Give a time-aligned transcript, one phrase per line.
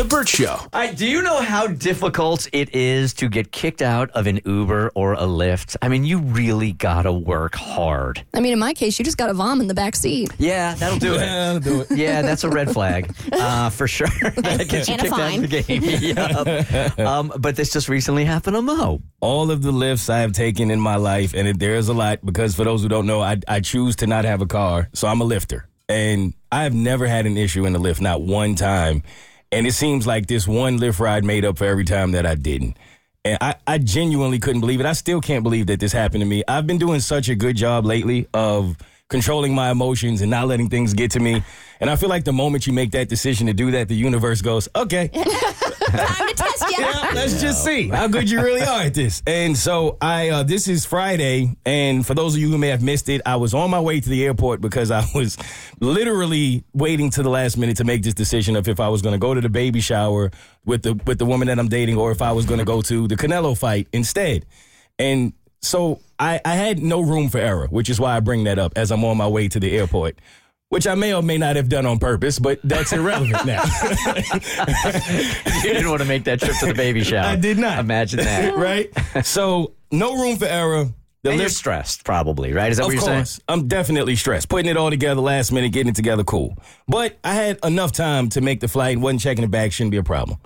[0.00, 0.54] The Burt Show.
[0.54, 4.40] All right, do you know how difficult it is to get kicked out of an
[4.46, 5.76] Uber or a Lyft?
[5.82, 8.24] I mean, you really gotta work hard.
[8.32, 10.30] I mean, in my case, you just got a vom in the back seat.
[10.38, 11.20] Yeah, that'll do it.
[11.20, 11.88] Yeah, I'll do it.
[11.98, 14.06] Yeah, that's a red flag uh, for sure.
[14.36, 16.96] that gets you And a kicked out of the game.
[16.96, 16.98] Yup.
[16.98, 19.02] um, but this just recently happened to Moe.
[19.20, 21.94] All of the Lyfts I have taken in my life, and it, there is a
[21.94, 24.88] lot because for those who don't know, I, I choose to not have a car,
[24.94, 25.68] so I'm a lifter.
[25.90, 29.02] And I have never had an issue in the Lyft, not one time.
[29.52, 32.34] And it seems like this one Lyft ride made up for every time that I
[32.36, 32.76] didn't.
[33.24, 34.86] And I, I genuinely couldn't believe it.
[34.86, 36.42] I still can't believe that this happened to me.
[36.48, 38.76] I've been doing such a good job lately of
[39.10, 41.42] controlling my emotions and not letting things get to me.
[41.80, 44.40] And I feel like the moment you make that decision to do that, the universe
[44.40, 45.08] goes, okay,
[45.90, 46.76] Time to test you.
[46.78, 49.22] yeah, let's just see how good you really are at this.
[49.26, 52.82] And so I, uh, this is Friday, and for those of you who may have
[52.82, 55.36] missed it, I was on my way to the airport because I was
[55.80, 59.14] literally waiting to the last minute to make this decision of if I was going
[59.14, 60.30] to go to the baby shower
[60.64, 62.82] with the with the woman that I'm dating, or if I was going to go
[62.82, 64.46] to the Canelo fight instead.
[64.98, 68.58] And so I, I had no room for error, which is why I bring that
[68.58, 70.18] up as I'm on my way to the airport.
[70.68, 73.64] Which I may or may not have done on purpose, but that's irrelevant now.
[75.64, 77.26] You didn't want to make that trip to the baby shower.
[77.26, 77.80] I did not.
[77.80, 78.56] Imagine that.
[78.56, 78.88] right?
[79.26, 80.86] So no room for error.
[81.22, 82.70] The And stressed, probably, right?
[82.70, 83.18] Is that of what you're saying?
[83.18, 84.48] course, I'm definitely stressed.
[84.48, 86.56] Putting it all together last minute, getting it together, cool.
[86.88, 88.96] But I had enough time to make the flight.
[88.96, 90.38] wasn't checking the bag, shouldn't be a problem.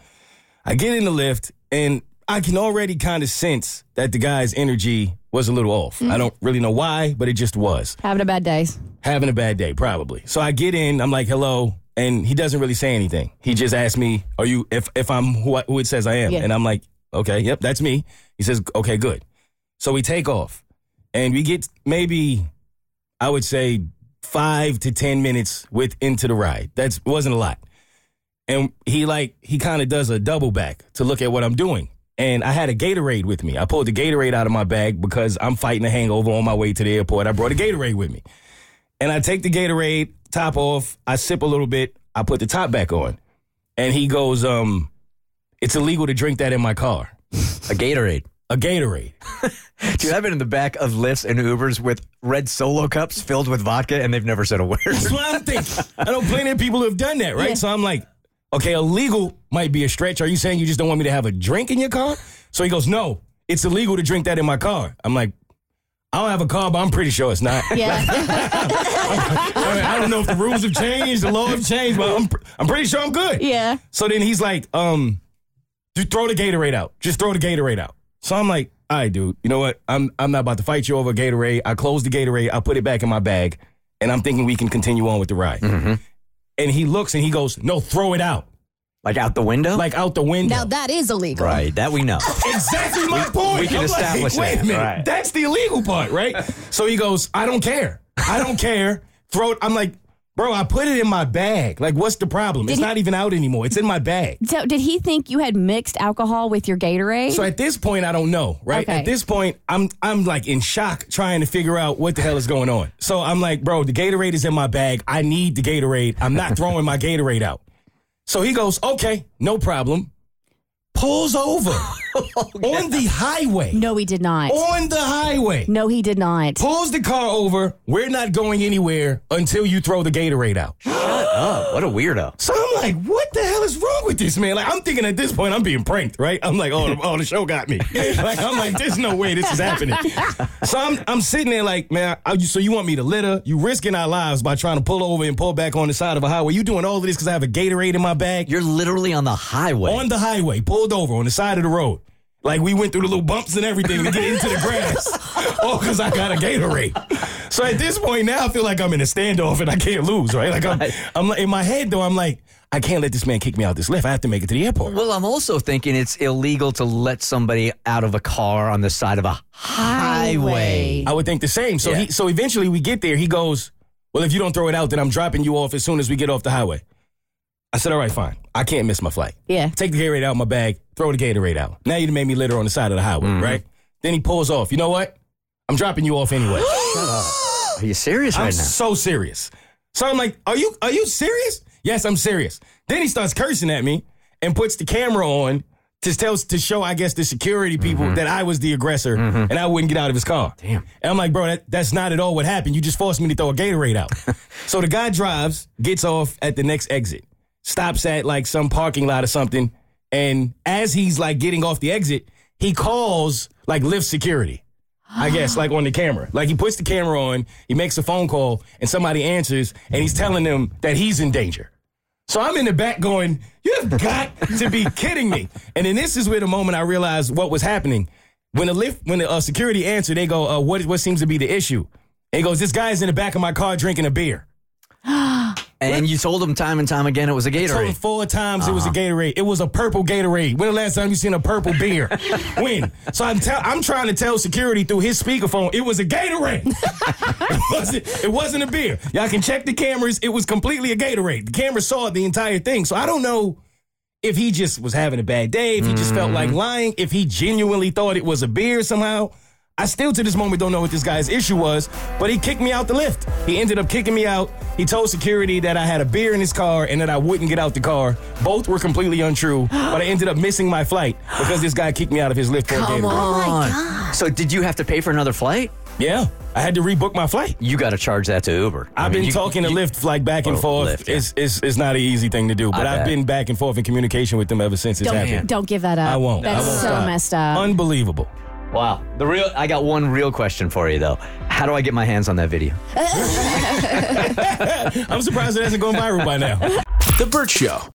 [0.65, 4.55] I get in the Lyft, and I can already kind of sense that the guy's
[4.55, 6.00] energy was a little off.
[6.00, 6.19] I mm.
[6.19, 7.97] don't really know why, but it just was.
[8.03, 8.67] Having a bad day.
[9.03, 10.22] Having a bad day, probably.
[10.27, 11.75] So I get in, I'm like, hello.
[11.97, 13.30] And he doesn't really say anything.
[13.41, 16.14] He just asks me, "Are you if if I'm who, I, who it says I
[16.14, 16.41] am?" Yeah.
[16.41, 18.05] And I'm like, "Okay, yep, that's me."
[18.36, 19.25] He says, "Okay, good."
[19.78, 20.64] So we take off,
[21.12, 22.48] and we get maybe,
[23.20, 23.83] I would say,
[24.25, 26.72] five to ten minutes with into the ride.
[26.75, 27.61] That's wasn't a lot.
[28.48, 31.55] And he like he kind of does a double back to look at what I'm
[31.55, 31.91] doing.
[32.17, 33.59] And I had a Gatorade with me.
[33.59, 36.55] I pulled the Gatorade out of my bag because I'm fighting a hangover on my
[36.55, 37.27] way to the airport.
[37.27, 38.23] I brought a Gatorade with me.
[39.01, 42.47] And I take the Gatorade, top off, I sip a little bit, I put the
[42.47, 43.19] top back on.
[43.77, 44.91] And he goes, um,
[45.61, 47.11] it's illegal to drink that in my car.
[47.33, 48.25] A Gatorade.
[48.51, 49.14] A Gatorade.
[49.98, 53.48] Dude, I've been in the back of Lyfts and Ubers with red solo cups filled
[53.48, 54.79] with vodka, and they've never said a word.
[54.85, 55.85] That's what I'm thinking.
[55.98, 57.51] I know plenty of people who have done that, right?
[57.51, 57.55] Yeah.
[57.55, 58.07] So I'm like,
[58.55, 60.20] okay, illegal might be a stretch.
[60.20, 62.17] Are you saying you just don't want me to have a drink in your car?
[62.51, 64.97] So he goes, no, it's illegal to drink that in my car.
[65.05, 65.33] I'm like,
[66.13, 67.64] I don't have a car, but I'm pretty sure it's not.
[67.77, 68.05] Yeah.
[68.09, 72.09] I, mean, I don't know if the rules have changed, the law have changed, but
[72.17, 72.29] I'm,
[72.59, 73.43] I'm pretty sure I'm good.
[73.43, 73.79] yeah.
[73.91, 75.20] So then he's like, um,
[75.97, 76.93] just throw the Gatorade out.
[77.01, 77.95] Just throw the Gatorade out.
[78.23, 79.81] So I'm like, all right, dude, you know what?
[79.89, 81.63] I'm I'm not about to fight you over a Gatorade.
[81.64, 83.59] I close the Gatorade, I put it back in my bag,
[84.01, 85.61] and I'm thinking we can continue on with the ride.
[86.59, 88.47] And he looks and he goes, no, throw it out.
[89.05, 89.77] like out the window?
[89.77, 90.55] Like out the window.
[90.55, 91.45] Now that is illegal.
[91.45, 92.19] right, that we know.
[92.47, 93.61] exactly my point.
[93.61, 94.79] we can I'm establish like, Wait that, a minute.
[94.83, 95.05] right.
[95.05, 96.43] That's the illegal part, right?
[96.70, 98.01] so he goes, I don't care.
[98.17, 99.03] I don't care.
[99.31, 99.59] Throw it.
[99.61, 99.95] I'm like,
[100.36, 101.80] bro, I put it in my bag.
[101.80, 102.68] Like, what's the problem?
[102.68, 103.67] it's he- not even out anymore.
[103.67, 104.39] It's in my bag.
[104.45, 107.33] So did he think you had mixed alcohol with your Gatorade?
[107.33, 108.86] So at this point, I don't know, right?
[108.89, 108.98] Okay.
[108.98, 112.36] At this point, I'm I'm like in shock trying to figure out what the hell
[112.36, 112.92] is going on.
[112.98, 115.02] So I'm like, bro, the Gatorade is in my bag.
[115.06, 116.17] I need the Gatorade.
[116.20, 117.61] I'm not throwing my Gatorade out.
[118.27, 120.11] So he goes, okay, no problem.
[120.95, 121.77] Pulls over
[122.63, 123.73] on the highway.
[123.73, 124.51] no, he did not.
[124.52, 125.64] On the highway.
[125.69, 126.55] No, he did not.
[126.55, 127.77] Pulls the car over.
[127.86, 130.76] We're not going anywhere until you throw the Gatorade out.
[131.37, 132.40] Oh, what a weirdo.
[132.40, 134.55] So I'm like, what the hell is wrong with this man?
[134.55, 136.38] Like, I'm thinking at this point, I'm being pranked, right?
[136.43, 137.78] I'm like, oh, oh, the show got me.
[137.94, 139.96] like, I'm like, there's no way this is happening.
[140.64, 143.43] So I'm, I'm sitting there like, man, I, so you want me to litter?
[143.44, 146.17] You risking our lives by trying to pull over and pull back on the side
[146.17, 146.55] of a highway?
[146.55, 148.49] You doing all of this because I have a Gatorade in my bag?
[148.49, 149.93] You're literally on the highway.
[149.93, 152.00] on the highway, pulled over on the side of the road.
[152.44, 155.32] Like we went through the little bumps and everything to get into the grass.
[155.62, 157.53] all because I got a Gatorade.
[157.53, 160.05] So at this point now I feel like I'm in a standoff and I can't
[160.05, 160.50] lose, right?
[160.50, 160.81] Like I'm,
[161.15, 162.41] I'm in my head though, I'm like,
[162.73, 164.05] I can't let this man kick me out this Lyft.
[164.05, 164.94] I have to make it to the airport.
[164.94, 168.91] well, I'm also thinking it's illegal to let somebody out of a car on the
[168.91, 171.05] side of a highway.
[171.06, 171.79] I would think the same.
[171.79, 171.99] So Yeah.
[171.99, 173.17] he, so eventually we get there.
[173.17, 173.70] He goes,
[174.12, 176.08] well, if you don't throw it out, then I'm dropping you off as soon as
[176.11, 176.82] we get off the highway.
[177.73, 178.37] I said, all right, fine.
[178.55, 179.35] I can't miss my flight.
[179.49, 179.69] Yeah.
[179.69, 181.79] Take the Gatorade out of my bag, throw the Gatorade out.
[181.85, 183.43] Now you made me litter on the side of the highway, Mm-hmm.
[183.43, 183.64] right?
[184.02, 184.70] Then he pulls off.
[184.70, 185.17] You know what?
[185.69, 186.61] I'm dropping you off anyway.
[186.94, 187.25] Shut up.
[187.82, 188.62] Are you serious I'm right now?
[188.62, 189.50] so serious.
[189.94, 191.62] So I'm like, are you are you serious?
[191.82, 192.61] Yes, I'm serious.
[192.88, 194.05] Then he starts cursing at me
[194.43, 195.64] and puts the camera on
[196.02, 198.14] to tell to show, I guess, the security people mm-hmm.
[198.16, 199.50] that I was the aggressor mm-hmm.
[199.50, 200.55] and I wouldn't get out of his car.
[200.58, 200.84] Damn.
[201.02, 202.75] And I'm like, bro, that, that's not at all what happened.
[202.75, 204.11] You just forced me to throw a Gatorade out.
[204.66, 207.25] so the guy drives, gets off at the next exit.
[207.62, 209.72] stops at like some parking lot or something.
[210.12, 212.28] And as he's like getting off the exit,
[212.58, 214.63] he calls like Lyft security.
[215.14, 216.28] I guess, like on the camera.
[216.32, 220.02] Like he puts the camera on, he makes a phone call, and somebody answers, and
[220.02, 221.70] he's telling them that he's in danger.
[222.28, 225.49] So I'm in the back going, You've got to be kidding me.
[225.75, 228.08] And then this is where the moment I realized what was happening.
[228.52, 231.26] When the Lyft, when the uh, security answered, they go, uh, what, what seems to
[231.26, 231.87] be the issue?
[232.32, 234.46] And he goes, This guy's in the back of my car drinking a beer.
[235.92, 237.96] And you told him time and time again it was a Told him Gatorade.
[237.96, 238.98] four times it was a uh-huh.
[238.98, 239.34] Gatorade.
[239.36, 240.58] It was a purple Gatorade.
[240.58, 242.08] When the last time you seen a purple beer?
[242.58, 242.92] when?
[243.12, 246.66] So I'm tell I'm trying to tell security through his speakerphone it was a Gatorade.
[246.66, 248.98] it wasn't it wasn't a beer.
[249.12, 250.19] Y'all can check the cameras.
[250.19, 251.46] It was completely a Gatorade.
[251.46, 252.84] The camera saw the entire thing.
[252.84, 253.58] So I don't know
[254.22, 256.54] if he just was having a bad day, if he just felt like mm.
[256.54, 259.30] lying, if he genuinely thought it was a beer somehow.
[259.76, 261.88] I still to this moment don't know what this guy's issue was,
[262.21, 263.29] but he kicked me out the Lyft.
[263.44, 264.49] He ended up kicking me out.
[264.76, 267.49] He told security that I had a beer in his car and that I wouldn't
[267.49, 268.17] get out the car.
[268.44, 272.12] Both were completely untrue, but I ended up missing my flight because this guy kicked
[272.12, 273.09] me out of his Lyft for a Come Gatorade.
[273.09, 273.71] on.
[273.73, 275.73] Oh so did you have to pay for another flight?
[275.99, 277.56] Yeah, I had to rebook my flight.
[277.61, 278.88] You got to charge that to Uber.
[278.97, 281.00] I I've mean, been you- talking to you- Lyft like back and Oh, forth.
[281.00, 281.17] Lyft, yeah.
[281.17, 283.59] it's, it's it's not an easy thing to do, but I I've been back and
[283.59, 285.49] forth in communication with them ever since it's Don't, happened.
[285.49, 286.09] don't give that up.
[286.11, 286.44] I won't.
[286.44, 287.06] That's I won't so stop.
[287.06, 287.59] messed up.
[287.59, 288.29] Unbelievable.
[288.75, 289.03] Wow.
[289.19, 291.15] The real I got one real question for you though.
[291.49, 292.75] How do I get my hands on that video?
[295.09, 296.56] I'm surprised it hasn't gone viral by now.
[297.19, 297.87] The Burt Show.